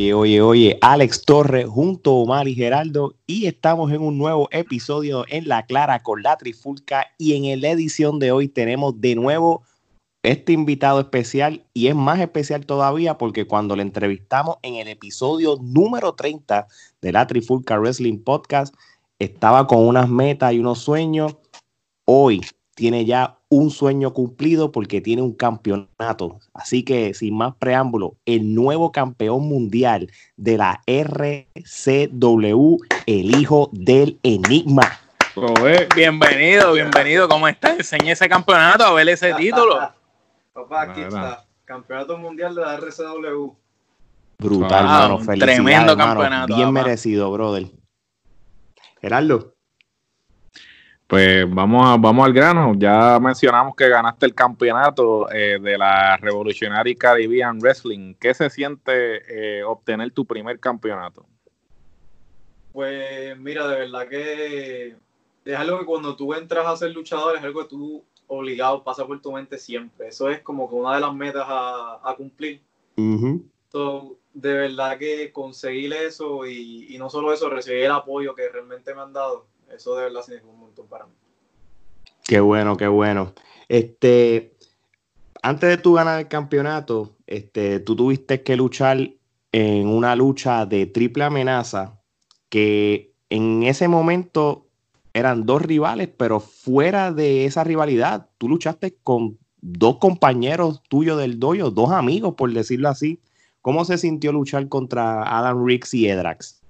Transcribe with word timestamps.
Oye, 0.00 0.14
oye, 0.14 0.40
oye, 0.40 0.78
Alex 0.80 1.26
Torres 1.26 1.66
junto 1.68 2.12
a 2.12 2.14
Omar 2.14 2.48
y 2.48 2.54
Geraldo 2.54 3.16
y 3.26 3.44
estamos 3.44 3.92
en 3.92 4.00
un 4.00 4.16
nuevo 4.16 4.48
episodio 4.50 5.26
en 5.28 5.46
La 5.46 5.66
Clara 5.66 6.02
con 6.02 6.22
la 6.22 6.38
Trifulca 6.38 7.08
y 7.18 7.34
en 7.34 7.60
la 7.60 7.68
edición 7.68 8.18
de 8.18 8.32
hoy 8.32 8.48
tenemos 8.48 8.98
de 8.98 9.14
nuevo 9.14 9.62
este 10.22 10.52
invitado 10.52 11.00
especial 11.00 11.66
y 11.74 11.88
es 11.88 11.94
más 11.94 12.18
especial 12.18 12.64
todavía 12.64 13.18
porque 13.18 13.46
cuando 13.46 13.76
le 13.76 13.82
entrevistamos 13.82 14.56
en 14.62 14.76
el 14.76 14.88
episodio 14.88 15.58
número 15.60 16.14
30 16.14 16.66
de 17.02 17.12
la 17.12 17.26
Trifulca 17.26 17.78
Wrestling 17.78 18.20
Podcast 18.20 18.74
estaba 19.18 19.66
con 19.66 19.86
unas 19.86 20.08
metas 20.08 20.54
y 20.54 20.60
unos 20.60 20.78
sueños. 20.78 21.36
Hoy 22.06 22.40
tiene 22.74 23.04
ya 23.04 23.38
un 23.50 23.70
sueño 23.70 24.14
cumplido 24.14 24.70
porque 24.70 25.00
tiene 25.00 25.22
un 25.22 25.34
campeonato. 25.34 26.38
Así 26.54 26.84
que 26.84 27.12
sin 27.14 27.36
más 27.36 27.54
preámbulo, 27.56 28.14
el 28.24 28.54
nuevo 28.54 28.92
campeón 28.92 29.48
mundial 29.48 30.08
de 30.36 30.56
la 30.56 30.80
RCW, 30.86 32.76
el 33.06 33.36
hijo 33.36 33.68
del 33.72 34.18
enigma. 34.22 35.00
bienvenido, 35.94 36.72
bienvenido. 36.72 37.28
¿Cómo 37.28 37.48
estás? 37.48 37.78
Enseñé 37.78 38.12
ese 38.12 38.28
campeonato 38.28 38.84
a 38.84 38.92
ver 38.92 39.08
ese 39.08 39.34
título. 39.38 39.80
Papá, 40.52 40.82
aquí 40.82 41.00
está. 41.02 41.44
Campeonato 41.64 42.16
mundial 42.18 42.54
de 42.54 42.60
la 42.60 42.76
RCW. 42.76 43.52
Brutal, 44.38 44.84
hermano. 44.84 45.18
Tremendo 45.38 45.96
campeonato. 45.96 46.54
Bien 46.54 46.72
merecido, 46.72 47.30
brother. 47.32 47.66
Gerardo. 49.00 49.54
Pues 51.10 51.52
vamos, 51.52 51.84
a, 51.84 51.96
vamos 51.96 52.24
al 52.24 52.32
grano. 52.32 52.72
Ya 52.78 53.18
mencionamos 53.18 53.74
que 53.74 53.88
ganaste 53.88 54.26
el 54.26 54.32
campeonato 54.32 55.28
eh, 55.32 55.58
de 55.60 55.76
la 55.76 56.16
Revolutionary 56.16 56.94
Caribbean 56.94 57.58
Wrestling. 57.58 58.14
¿Qué 58.14 58.32
se 58.32 58.48
siente 58.48 59.58
eh, 59.58 59.64
obtener 59.64 60.12
tu 60.12 60.24
primer 60.24 60.60
campeonato? 60.60 61.26
Pues 62.72 63.36
mira, 63.40 63.66
de 63.66 63.78
verdad 63.80 64.06
que 64.06 64.96
es 65.44 65.56
algo 65.56 65.80
que 65.80 65.84
cuando 65.84 66.14
tú 66.14 66.32
entras 66.32 66.64
a 66.64 66.76
ser 66.76 66.92
luchador 66.92 67.36
es 67.36 67.42
algo 67.42 67.62
que 67.62 67.70
tú 67.70 68.04
obligado 68.28 68.84
pasa 68.84 69.04
por 69.04 69.20
tu 69.20 69.32
mente 69.32 69.58
siempre. 69.58 70.06
Eso 70.06 70.30
es 70.30 70.40
como 70.42 70.68
que 70.68 70.76
una 70.76 70.94
de 70.94 71.00
las 71.00 71.12
metas 71.12 71.44
a, 71.44 72.14
cumplir. 72.16 72.60
de 72.94 74.52
verdad 74.52 74.96
que 74.96 75.32
conseguir 75.32 75.92
eso 75.92 76.46
y, 76.46 76.94
y 76.94 76.98
no 76.98 77.10
solo 77.10 77.32
eso, 77.32 77.50
recibir 77.50 77.86
el 77.86 77.90
apoyo 77.90 78.32
que 78.32 78.48
realmente 78.48 78.94
me 78.94 79.00
han 79.00 79.12
dado 79.12 79.50
eso 79.74 79.94
de 79.96 80.04
verdad 80.04 80.22
significa 80.22 80.50
un 80.52 80.60
montón 80.60 80.86
para 80.88 81.06
mí. 81.06 81.12
Qué 82.24 82.40
bueno, 82.40 82.76
qué 82.76 82.86
bueno. 82.86 83.32
Este, 83.68 84.56
antes 85.42 85.68
de 85.70 85.76
tú 85.78 85.94
ganar 85.94 86.20
el 86.20 86.28
campeonato, 86.28 87.16
este, 87.26 87.80
tú 87.80 87.96
tuviste 87.96 88.42
que 88.42 88.56
luchar 88.56 89.10
en 89.52 89.88
una 89.88 90.14
lucha 90.14 90.66
de 90.66 90.86
triple 90.86 91.24
amenaza 91.24 92.00
que 92.48 93.12
en 93.30 93.62
ese 93.62 93.88
momento 93.88 94.66
eran 95.12 95.46
dos 95.46 95.62
rivales, 95.62 96.08
pero 96.16 96.40
fuera 96.40 97.12
de 97.12 97.44
esa 97.44 97.64
rivalidad, 97.64 98.28
tú 98.38 98.48
luchaste 98.48 98.96
con 99.02 99.38
dos 99.60 99.98
compañeros 99.98 100.82
tuyos 100.88 101.18
del 101.18 101.38
dojo, 101.38 101.70
dos 101.70 101.90
amigos, 101.90 102.34
por 102.34 102.52
decirlo 102.52 102.88
así. 102.88 103.20
¿Cómo 103.62 103.84
se 103.84 103.98
sintió 103.98 104.32
luchar 104.32 104.68
contra 104.68 105.22
Adam 105.22 105.64
Riggs 105.66 105.92
y 105.94 106.08
Edrax? 106.08 106.62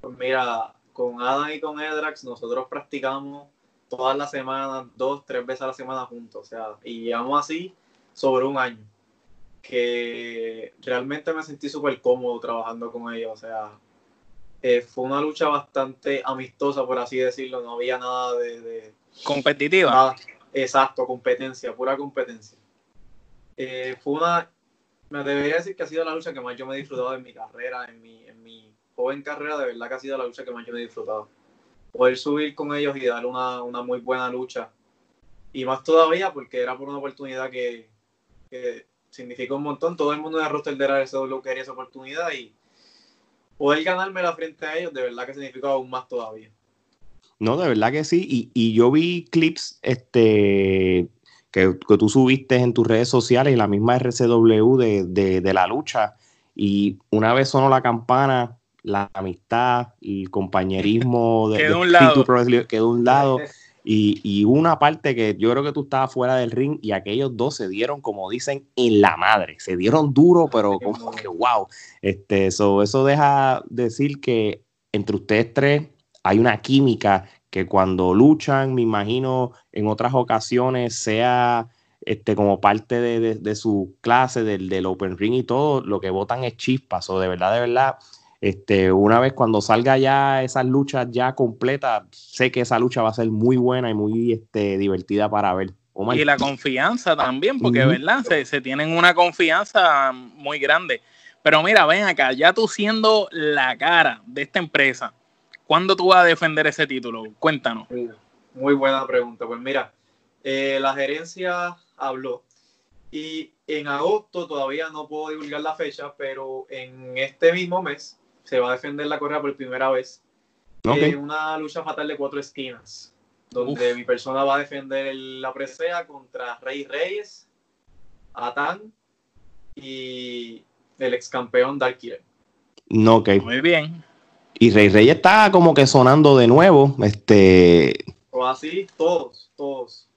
Pues 0.00 0.18
mira, 0.18 0.74
con 0.96 1.20
Adam 1.20 1.50
y 1.50 1.60
con 1.60 1.78
Edrax 1.78 2.24
nosotros 2.24 2.68
practicamos 2.70 3.48
todas 3.90 4.16
las 4.16 4.30
semanas, 4.30 4.86
dos, 4.96 5.26
tres 5.26 5.44
veces 5.44 5.60
a 5.60 5.66
la 5.66 5.74
semana 5.74 6.06
juntos, 6.06 6.40
o 6.40 6.48
sea, 6.48 6.68
y 6.82 7.02
llevamos 7.02 7.38
así 7.38 7.74
sobre 8.14 8.46
un 8.46 8.56
año, 8.56 8.82
que 9.60 10.72
realmente 10.80 11.34
me 11.34 11.42
sentí 11.42 11.68
súper 11.68 12.00
cómodo 12.00 12.40
trabajando 12.40 12.90
con 12.90 13.12
ellos, 13.12 13.32
o 13.34 13.36
sea, 13.36 13.72
eh, 14.62 14.80
fue 14.80 15.04
una 15.04 15.20
lucha 15.20 15.48
bastante 15.48 16.22
amistosa, 16.24 16.86
por 16.86 16.98
así 16.98 17.18
decirlo, 17.18 17.60
no 17.60 17.74
había 17.74 17.98
nada 17.98 18.34
de... 18.36 18.94
Competitiva. 19.22 20.16
exacto, 20.54 21.06
competencia, 21.06 21.76
pura 21.76 21.94
competencia. 21.94 22.56
Eh, 23.58 23.96
fue 24.02 24.14
una, 24.14 24.50
me 25.10 25.22
debería 25.22 25.56
decir 25.56 25.76
que 25.76 25.82
ha 25.82 25.86
sido 25.86 26.04
la 26.04 26.14
lucha 26.14 26.32
que 26.32 26.40
más 26.40 26.56
yo 26.56 26.64
me 26.64 26.74
he 26.74 26.78
disfrutado 26.78 27.14
en 27.14 27.22
mi 27.22 27.34
carrera, 27.34 27.84
en 27.84 28.00
mi, 28.00 28.26
en 28.26 28.42
mi 28.42 28.75
joven 28.96 29.22
carrera, 29.22 29.56
de 29.58 29.66
verdad 29.66 29.88
que 29.88 29.94
ha 29.94 30.00
sido 30.00 30.18
la 30.18 30.26
lucha 30.26 30.44
que 30.44 30.50
más 30.50 30.66
yo 30.66 30.72
me 30.72 30.80
he 30.80 30.82
disfrutado. 30.82 31.28
Poder 31.92 32.16
subir 32.16 32.54
con 32.54 32.74
ellos 32.74 32.96
y 32.96 33.06
dar 33.06 33.24
una, 33.24 33.62
una 33.62 33.82
muy 33.82 34.00
buena 34.00 34.28
lucha. 34.28 34.70
Y 35.52 35.64
más 35.64 35.84
todavía 35.84 36.32
porque 36.32 36.60
era 36.60 36.76
por 36.76 36.88
una 36.88 36.98
oportunidad 36.98 37.50
que, 37.50 37.88
que 38.50 38.86
significa 39.10 39.54
un 39.54 39.62
montón. 39.62 39.96
Todo 39.96 40.12
el 40.12 40.20
mundo 40.20 40.40
en 40.40 40.46
el 40.46 40.50
roster 40.50 40.76
de 40.76 40.88
la 40.88 41.04
RSW 41.04 41.40
quería 41.40 41.62
esa 41.62 41.72
oportunidad 41.72 42.32
y 42.32 42.52
poder 43.56 43.84
ganarme 43.84 44.22
la 44.22 44.34
frente 44.34 44.66
a 44.66 44.76
ellos, 44.76 44.92
de 44.92 45.02
verdad 45.02 45.26
que 45.26 45.34
significa 45.34 45.68
aún 45.68 45.88
más 45.88 46.08
todavía. 46.08 46.50
No, 47.38 47.56
de 47.56 47.68
verdad 47.68 47.92
que 47.92 48.04
sí. 48.04 48.26
Y, 48.28 48.50
y 48.54 48.72
yo 48.72 48.90
vi 48.90 49.24
clips 49.30 49.78
este, 49.82 51.08
que, 51.50 51.78
que, 51.86 51.98
tú 51.98 52.08
subiste 52.08 52.56
en 52.56 52.72
tus 52.72 52.86
redes 52.86 53.08
sociales 53.08 53.52
y 53.52 53.56
la 53.56 53.66
misma 53.66 53.96
RCW 53.96 54.76
de, 54.76 55.40
de, 55.40 55.54
la 55.54 55.66
lucha. 55.66 56.14
Y 56.54 56.98
una 57.10 57.34
vez 57.34 57.50
sonó 57.50 57.68
la 57.68 57.82
campana, 57.82 58.58
la 58.86 59.10
amistad 59.14 59.88
y 60.00 60.22
el 60.22 60.30
compañerismo 60.30 61.48
de, 61.50 61.58
quedó 61.58 61.80
un 61.80 61.92
lado. 61.92 62.24
quedó 62.68 62.88
un 62.88 63.04
lado. 63.04 63.38
Y, 63.88 64.20
y, 64.24 64.44
una 64.44 64.80
parte 64.80 65.14
que 65.14 65.36
yo 65.38 65.50
creo 65.52 65.62
que 65.62 65.72
tú 65.72 65.84
estabas 65.84 66.12
fuera 66.12 66.34
del 66.36 66.50
ring 66.50 66.78
y 66.82 66.90
aquellos 66.90 67.36
dos 67.36 67.54
se 67.54 67.68
dieron, 67.68 68.00
como 68.00 68.28
dicen, 68.28 68.68
en 68.74 69.00
la 69.00 69.16
madre. 69.16 69.56
Se 69.60 69.76
dieron 69.76 70.12
duro, 70.12 70.48
pero 70.50 70.78
como 70.80 71.12
que 71.12 71.28
wow. 71.28 71.68
Este, 72.02 72.46
eso 72.46 72.82
eso 72.82 73.04
deja 73.04 73.62
decir 73.68 74.20
que 74.20 74.64
entre 74.90 75.16
ustedes 75.16 75.54
tres 75.54 75.82
hay 76.24 76.40
una 76.40 76.60
química 76.62 77.28
que 77.50 77.66
cuando 77.66 78.12
luchan, 78.12 78.74
me 78.74 78.82
imagino, 78.82 79.52
en 79.70 79.86
otras 79.86 80.14
ocasiones 80.14 80.96
sea 80.96 81.68
este, 82.00 82.34
como 82.34 82.60
parte 82.60 83.00
de, 83.00 83.20
de, 83.20 83.34
de 83.36 83.54
su 83.54 83.96
clase, 84.00 84.42
del, 84.42 84.68
del, 84.68 84.86
Open 84.86 85.16
Ring 85.16 85.34
y 85.34 85.42
todo, 85.44 85.80
lo 85.80 86.00
que 86.00 86.10
votan 86.10 86.42
es 86.42 86.56
chispas. 86.56 87.08
O 87.08 87.20
de 87.20 87.28
verdad, 87.28 87.54
de 87.54 87.60
verdad, 87.60 87.96
este, 88.48 88.92
una 88.92 89.20
vez 89.20 89.32
cuando 89.32 89.60
salga 89.60 89.98
ya 89.98 90.42
esas 90.42 90.66
luchas 90.66 91.08
ya 91.10 91.34
completas, 91.34 92.04
sé 92.10 92.50
que 92.50 92.60
esa 92.60 92.78
lucha 92.78 93.02
va 93.02 93.10
a 93.10 93.14
ser 93.14 93.28
muy 93.30 93.56
buena 93.56 93.90
y 93.90 93.94
muy 93.94 94.32
este, 94.32 94.78
divertida 94.78 95.28
para 95.28 95.54
ver. 95.54 95.72
Y 96.14 96.24
la 96.24 96.36
confianza 96.36 97.16
también, 97.16 97.58
porque 97.58 97.84
verdad, 97.86 98.22
se, 98.22 98.44
se, 98.44 98.60
tienen 98.60 98.96
una 98.96 99.14
confianza 99.14 100.12
muy 100.12 100.58
grande. 100.58 101.00
Pero 101.42 101.62
mira, 101.62 101.86
ven 101.86 102.04
acá, 102.04 102.32
ya 102.32 102.52
tú 102.52 102.68
siendo 102.68 103.28
la 103.30 103.78
cara 103.78 104.20
de 104.26 104.42
esta 104.42 104.58
empresa, 104.58 105.14
¿cuándo 105.66 105.96
tú 105.96 106.08
vas 106.08 106.18
a 106.18 106.24
defender 106.24 106.66
ese 106.66 106.86
título? 106.86 107.24
Cuéntanos. 107.38 107.88
Muy 108.52 108.74
buena 108.74 109.06
pregunta. 109.06 109.46
Pues 109.46 109.58
mira, 109.58 109.92
eh, 110.44 110.78
la 110.80 110.92
gerencia 110.92 111.76
habló 111.96 112.42
y 113.10 113.52
en 113.66 113.88
agosto 113.88 114.46
todavía 114.46 114.90
no 114.90 115.08
puedo 115.08 115.30
divulgar 115.30 115.62
la 115.62 115.74
fecha, 115.74 116.14
pero 116.16 116.66
en 116.68 117.16
este 117.16 117.52
mismo 117.52 117.82
mes 117.82 118.18
se 118.46 118.60
va 118.60 118.70
a 118.70 118.72
defender 118.72 119.06
la 119.06 119.18
correa 119.18 119.40
por 119.40 119.54
primera 119.56 119.90
vez 119.90 120.22
en 120.84 121.18
una 121.18 121.58
lucha 121.58 121.82
fatal 121.82 122.06
de 122.06 122.16
cuatro 122.16 122.38
esquinas, 122.38 123.12
donde 123.50 123.94
mi 123.94 124.04
persona 124.04 124.44
va 124.44 124.56
a 124.56 124.58
defender 124.58 125.14
la 125.14 125.52
presea 125.52 126.06
contra 126.06 126.58
Rey 126.60 126.84
Reyes, 126.84 127.48
Atán 128.32 128.92
y 129.74 130.62
el 130.98 131.14
ex 131.14 131.28
campeón 131.28 131.78
Dark 131.78 131.98
No, 132.88 133.16
ok. 133.16 133.30
Muy 133.42 133.60
bien. 133.60 134.04
Y 134.58 134.70
Rey 134.70 134.88
Reyes 134.88 135.16
está 135.16 135.50
como 135.50 135.74
que 135.74 135.86
sonando 135.86 136.36
de 136.36 136.46
nuevo. 136.46 136.96
Este. 137.02 137.94
O 138.30 138.46
así, 138.46 138.86
todos, 138.96 139.50
todos. 139.56 140.08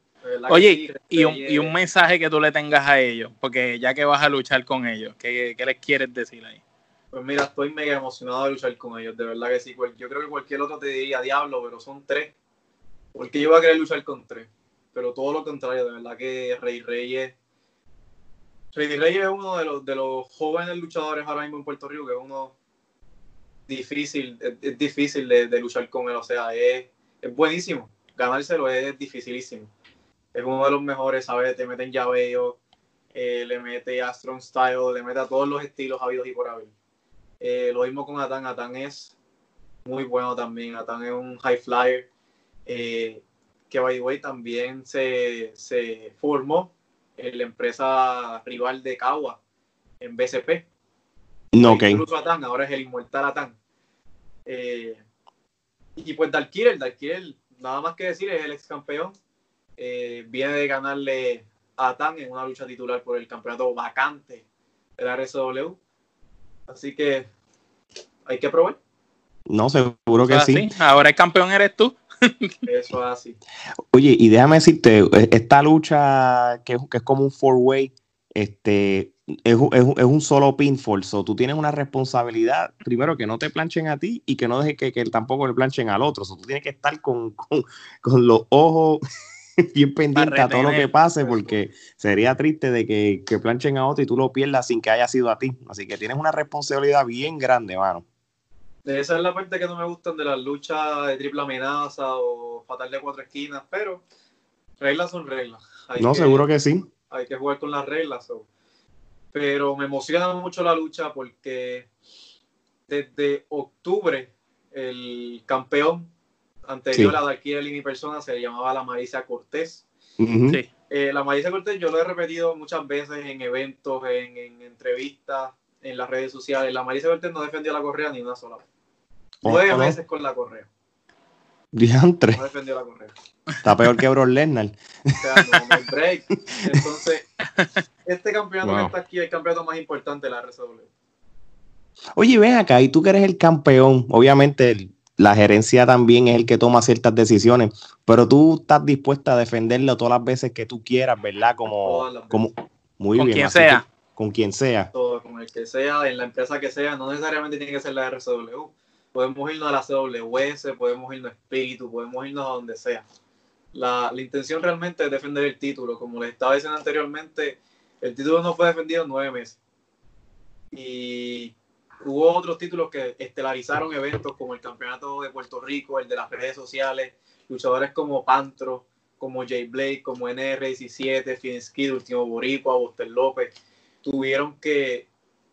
Oye, 0.49 0.93
y, 1.09 1.23
un, 1.23 1.35
y, 1.35 1.57
un, 1.57 1.73
mensaje 1.73 2.19
que 2.19 2.29
tú 2.29 2.39
le 2.39 2.51
tengas 2.51 2.87
a 2.87 2.99
ellos, 2.99 3.31
porque 3.39 3.79
ya 3.79 3.93
que 3.93 4.05
vas 4.05 4.21
a 4.21 4.29
luchar 4.29 4.63
con 4.63 4.85
ellos, 4.85 5.15
¿qué, 5.17 5.55
qué 5.57 5.65
les 5.65 5.79
quieres 5.79 6.13
decir 6.13 6.45
ahí? 6.45 6.61
Pues 7.09 7.23
mira, 7.23 7.45
estoy 7.45 7.73
mega 7.73 7.97
emocionado 7.97 8.45
de 8.45 8.51
luchar 8.51 8.77
con 8.77 8.99
ellos, 8.99 9.17
de 9.17 9.25
verdad 9.25 9.49
que 9.49 9.59
sí. 9.59 9.75
Yo 9.97 10.09
creo 10.09 10.21
que 10.21 10.27
cualquier 10.27 10.61
otro 10.61 10.77
te 10.77 10.87
diría 10.87 11.21
diablo, 11.21 11.63
pero 11.63 11.79
son 11.79 12.05
tres. 12.05 12.35
Porque 13.11 13.41
yo 13.41 13.49
voy 13.49 13.57
a 13.57 13.61
querer 13.61 13.77
luchar 13.77 14.03
con 14.03 14.27
tres. 14.27 14.47
Pero 14.93 15.13
todo 15.13 15.33
lo 15.33 15.43
contrario, 15.43 15.85
de 15.85 15.91
verdad 15.91 16.17
que 16.17 16.57
Rey 16.61 16.81
Reyes. 16.81 17.33
Rey 18.73 18.97
Reyes 18.97 19.23
es 19.23 19.29
uno 19.29 19.57
de 19.57 19.65
los, 19.65 19.83
de 19.83 19.95
los 19.95 20.27
jóvenes 20.27 20.77
luchadores 20.77 21.25
ahora 21.25 21.41
mismo 21.41 21.57
en 21.57 21.63
Puerto 21.63 21.87
Rico, 21.87 22.05
que 22.05 22.13
es 22.13 22.19
uno 22.21 22.55
difícil, 23.67 24.37
es, 24.61 24.77
difícil 24.77 25.27
de, 25.27 25.59
luchar 25.59 25.89
con 25.89 26.09
él. 26.09 26.15
O 26.15 26.23
sea, 26.23 26.53
es, 26.53 26.85
es 27.21 27.35
buenísimo. 27.35 27.89
Ganárselo 28.15 28.69
es 28.69 28.97
dificilísimo. 28.99 29.67
Es 30.31 30.43
uno 30.43 30.63
de 30.63 30.71
los 30.71 30.81
mejores, 30.81 31.25
¿sabes? 31.25 31.55
Te 31.55 31.65
meten 31.65 31.91
llaveo, 31.91 32.59
eh, 33.15 33.45
le 33.47 33.59
mete 33.59 33.99
a 34.01 34.13
Strong 34.13 34.41
Style, 34.41 34.93
le 34.93 35.01
mete 35.01 35.19
a 35.19 35.27
todos 35.27 35.47
los 35.47 35.63
estilos 35.63 35.99
habidos 36.01 36.27
y 36.27 36.33
por 36.33 36.47
haber. 36.47 36.67
Eh, 37.39 37.71
lo 37.73 37.83
mismo 37.83 38.05
con 38.05 38.19
Atan. 38.19 38.45
Atan 38.45 38.75
es 38.75 39.17
muy 39.85 40.03
bueno 40.03 40.35
también. 40.35 40.75
Atan 40.75 41.03
es 41.03 41.11
un 41.11 41.37
high 41.39 41.57
flyer. 41.57 42.09
Eh, 42.65 43.23
que 43.69 43.79
by 43.79 43.95
the 43.95 44.01
way 44.01 44.19
también 44.19 44.85
se, 44.85 45.51
se, 45.55 46.13
formó 46.19 46.73
en 47.15 47.37
la 47.37 47.43
empresa 47.43 48.41
rival 48.45 48.81
de 48.81 48.97
Cagua, 48.97 49.41
en 49.99 50.17
BCP. 50.17 50.65
No, 51.53 51.73
ok. 51.73 51.83
Incluso 51.83 52.17
Atán, 52.17 52.43
ahora 52.43 52.65
es 52.65 52.71
el 52.71 52.81
inmortal 52.81 53.25
Atán. 53.25 53.57
Eh, 54.45 54.97
y 55.95 56.13
pues 56.13 56.31
Dalkiel, 56.31 56.79
Dalkiel, 56.79 57.37
nada 57.59 57.81
más 57.81 57.95
que 57.95 58.05
decir, 58.05 58.29
es 58.29 58.43
el 58.43 58.51
ex 58.51 58.67
campeón. 58.67 59.13
Eh, 59.77 60.25
viene 60.27 60.53
de 60.53 60.67
ganarle 60.67 61.45
a 61.75 61.89
Atán 61.89 62.19
en 62.19 62.31
una 62.31 62.45
lucha 62.45 62.65
titular 62.65 63.03
por 63.03 63.17
el 63.17 63.27
campeonato 63.27 63.73
vacante 63.73 64.45
de 64.97 65.05
la 65.05 65.15
RSW. 65.15 65.75
Así 66.69 66.95
que 66.95 67.27
hay 68.25 68.39
que 68.39 68.49
probar. 68.49 68.77
No, 69.45 69.69
seguro 69.69 70.27
que 70.27 70.35
Ah, 70.35 70.41
sí. 70.41 70.69
Ahora 70.79 71.09
el 71.09 71.15
campeón 71.15 71.51
eres 71.51 71.75
tú. 71.75 71.95
Eso 72.67 72.99
es 73.05 73.11
así. 73.11 73.37
Oye, 73.91 74.15
y 74.19 74.29
déjame 74.29 74.57
decirte, 74.57 74.99
e- 74.99 75.29
esta 75.31 75.61
lucha 75.63 76.61
que 76.63 76.73
es, 76.73 76.79
que 76.91 76.97
es 76.97 77.03
como 77.03 77.23
un 77.23 77.31
four-way, 77.31 77.93
este, 78.33 79.13
es, 79.43 79.55
un- 79.55 79.69
es 79.73 79.81
un- 79.83 79.95
es 79.97 80.03
un 80.03 80.21
solo 80.21 80.55
pinfall, 80.55 81.03
so 81.03 81.23
tú 81.23 81.35
tienes 81.35 81.55
una 81.55 81.71
responsabilidad, 81.71 82.73
primero 82.83 83.17
que 83.17 83.25
no 83.25 83.39
te 83.39 83.49
planchen 83.49 83.87
a 83.87 83.97
ti 83.97 84.21
y 84.25 84.35
que 84.35 84.47
no 84.47 84.59
dejes 84.59 84.77
que, 84.77 84.91
que 84.91 85.03
tampoco 85.05 85.47
le 85.47 85.53
planchen 85.53 85.89
al 85.89 86.01
otro, 86.03 86.25
so 86.25 86.35
tú 86.35 86.43
tienes 86.43 86.61
que 86.63 86.69
estar 86.69 87.01
con, 87.01 87.31
con, 87.31 87.63
con 88.01 88.27
los 88.27 88.45
ojos 88.49 88.99
bien 89.73 89.93
pendientes 89.93 90.39
a 90.39 90.49
todo 90.49 90.63
lo 90.63 90.71
que 90.71 90.87
pase, 90.89 91.25
porque 91.25 91.71
sería 91.95 92.35
triste 92.35 92.71
de 92.71 92.85
que, 92.85 93.23
que 93.25 93.39
planchen 93.39 93.77
a 93.77 93.87
otro 93.87 94.03
y 94.03 94.07
tú 94.07 94.15
lo 94.17 94.31
pierdas 94.31 94.67
sin 94.67 94.81
que 94.81 94.89
haya 94.89 95.07
sido 95.07 95.29
a 95.29 95.37
ti, 95.37 95.51
así 95.69 95.87
que 95.87 95.97
tienes 95.97 96.17
una 96.17 96.31
responsabilidad 96.31 97.05
bien 97.05 97.37
grande, 97.37 97.77
mano. 97.77 98.05
Esa 98.85 99.17
es 99.17 99.21
la 99.21 99.33
parte 99.33 99.59
que 99.59 99.65
no 99.67 99.77
me 99.77 99.85
gustan 99.85 100.17
de 100.17 100.25
las 100.25 100.39
luchas 100.39 101.07
de 101.07 101.17
triple 101.17 101.41
amenaza 101.41 102.15
o 102.15 102.63
fatal 102.65 102.89
de 102.89 102.99
cuatro 102.99 103.21
esquinas, 103.21 103.63
pero 103.69 104.03
reglas 104.79 105.11
son 105.11 105.27
reglas. 105.27 105.61
Hay 105.87 106.01
No, 106.01 106.13
que- 106.13 106.19
seguro 106.19 106.47
que 106.47 106.59
sí. 106.59 106.83
hay 107.09 107.27
que 107.27 107.35
jugar 107.35 107.59
con 107.59 107.71
las 107.71 107.85
reglas. 107.85 108.25
so. 108.25 108.45
Pero 109.31 109.75
me 109.75 109.85
emociona 109.85 110.33
mucho 110.33 110.63
la 110.63 110.73
lucha 110.73 111.13
porque 111.13 111.89
desde 112.87 113.45
octubre 113.49 114.33
el 114.71 115.43
campeón 115.45 116.09
anterior 116.69 117.11
Sí. 117.11 117.17
a 117.17 117.21
Darkiel 117.21 117.67
y 117.67 117.71
mi 117.73 117.81
persona 117.81 118.21
se 118.21 118.39
llamaba 118.39 118.73
la 118.73 118.83
Marisa 118.83 119.25
Cortés. 119.25 119.85
Sí. 120.17 120.69
Eh, 120.89 121.11
la 121.13 121.23
Marisa 121.23 121.51
Cortés 121.51 121.79
yo 121.79 121.89
lo 121.91 121.99
he 121.99 122.03
repetido 122.03 122.55
muchas 122.55 122.85
veces 122.87 123.25
en 123.25 123.41
eventos, 123.41 124.03
en, 124.09 124.37
en 124.37 124.61
entrevistas, 124.61 125.51
en 125.81 125.97
las 125.97 126.09
redes 126.09 126.31
sociales. 126.31 126.73
La 126.73 126.83
Marisa 126.83 127.07
Cortés 127.07 127.31
no 127.31 127.41
defendió 127.41 127.73
la 127.73 127.81
correa 127.81 128.11
ni 128.11 128.21
una 128.21 128.35
sola 128.35 128.57
vez. 128.57 128.65
Nueve 129.41 129.73
veces 129.75 130.05
con 130.05 130.21
la 130.21 130.33
correa. 130.33 130.67
Diantre, 131.71 132.35
No 132.35 132.43
defendió 132.43 132.75
la 132.75 132.81
correa. 132.83 133.09
está 133.47 133.77
peor 133.77 133.95
que 133.95 134.07
Brock 134.09 134.27
Lesnar. 134.27 134.71
O 135.05 135.09
sea, 135.09 135.35
no, 135.35 135.75
no 135.77 135.81
break. 135.91 136.25
Entonces, 136.29 137.27
este 138.05 138.31
campeonato 138.33 138.75
que 138.75 138.85
está 138.85 138.97
aquí 138.99 139.17
es 139.19 139.23
el 139.25 139.29
campeonato 139.29 139.63
más 139.63 139.77
importante 139.77 140.27
de 140.27 140.31
la 140.31 140.41
RSW. 140.41 140.81
Oye, 142.15 142.37
ven 142.39 142.55
acá, 142.55 142.81
y 142.81 142.89
tú 142.89 143.03
que 143.03 143.09
eres 143.11 143.23
el 143.23 143.37
campeón, 143.37 144.07
obviamente 144.09 144.71
el- 144.71 144.91
la 145.19 145.35
gerencia 145.35 145.85
también 145.85 146.29
es 146.29 146.35
el 146.37 146.45
que 146.45 146.57
toma 146.57 146.81
ciertas 146.81 147.13
decisiones, 147.13 147.71
pero 148.05 148.25
tú 148.25 148.59
estás 148.61 148.85
dispuesta 148.85 149.33
a 149.33 149.37
defenderlo 149.37 149.97
todas 149.97 150.11
las 150.17 150.23
veces 150.23 150.53
que 150.53 150.65
tú 150.65 150.81
quieras, 150.81 151.21
¿verdad? 151.21 151.55
Como, 151.57 152.05
como 152.29 152.53
muy 152.97 153.17
Con 153.17 153.27
bien. 153.27 153.37
quien 153.37 153.49
sea. 153.51 153.81
que- 153.85 153.99
con 154.15 154.31
quien 154.31 154.51
sea. 154.53 154.91
todo, 154.91 155.21
con 155.21 155.41
el 155.41 155.49
que 155.51 155.65
sea, 155.65 156.07
en 156.09 156.17
la 156.17 156.23
empresa 156.25 156.59
que 156.59 156.71
sea, 156.71 156.95
no 156.97 157.09
necesariamente 157.09 157.57
tiene 157.57 157.71
que 157.73 157.79
ser 157.79 157.93
la 157.93 158.07
RCW. 158.07 158.69
Podemos 159.13 159.51
irnos 159.51 159.69
a 159.69 159.71
la 159.71 159.81
CWS, 159.81 160.73
podemos 160.77 161.13
irnos 161.13 161.31
a 161.31 161.35
Espíritu, 161.35 161.89
podemos 161.91 162.25
irnos 162.25 162.45
a 162.45 162.49
donde 162.49 162.75
sea. 162.77 163.05
La, 163.73 164.09
la 164.13 164.21
intención 164.21 164.61
realmente 164.63 165.03
es 165.05 165.11
defender 165.11 165.43
el 165.45 165.57
título. 165.59 165.99
Como 165.99 166.21
les 166.21 166.31
estaba 166.33 166.55
diciendo 166.55 166.77
anteriormente, 166.77 167.59
el 168.01 168.15
título 168.15 168.41
no 168.41 168.53
fue 168.55 168.67
defendido 168.67 169.03
en 169.03 169.09
nueve 169.09 169.31
meses. 169.31 169.57
Y 170.71 171.53
hubo 172.05 172.33
otros 172.33 172.57
títulos 172.57 172.89
que 172.89 173.15
estelarizaron 173.19 173.93
eventos 173.93 174.35
como 174.37 174.53
el 174.53 174.61
Campeonato 174.61 175.21
de 175.21 175.29
Puerto 175.29 175.59
Rico, 175.59 175.99
el 175.99 176.07
de 176.07 176.15
las 176.15 176.29
redes 176.29 176.55
sociales, 176.55 177.13
luchadores 177.47 177.91
como 177.91 178.23
Pantro, 178.23 178.85
como 179.17 179.45
Jay 179.45 179.67
Blake, 179.67 180.01
como 180.01 180.29
NR17, 180.29 181.37
Fienskid, 181.37 181.93
Último 181.93 182.25
Boricua, 182.25 182.77
Buster 182.77 183.09
López, 183.09 183.53
tuvieron 184.01 184.57
que, 184.59 185.07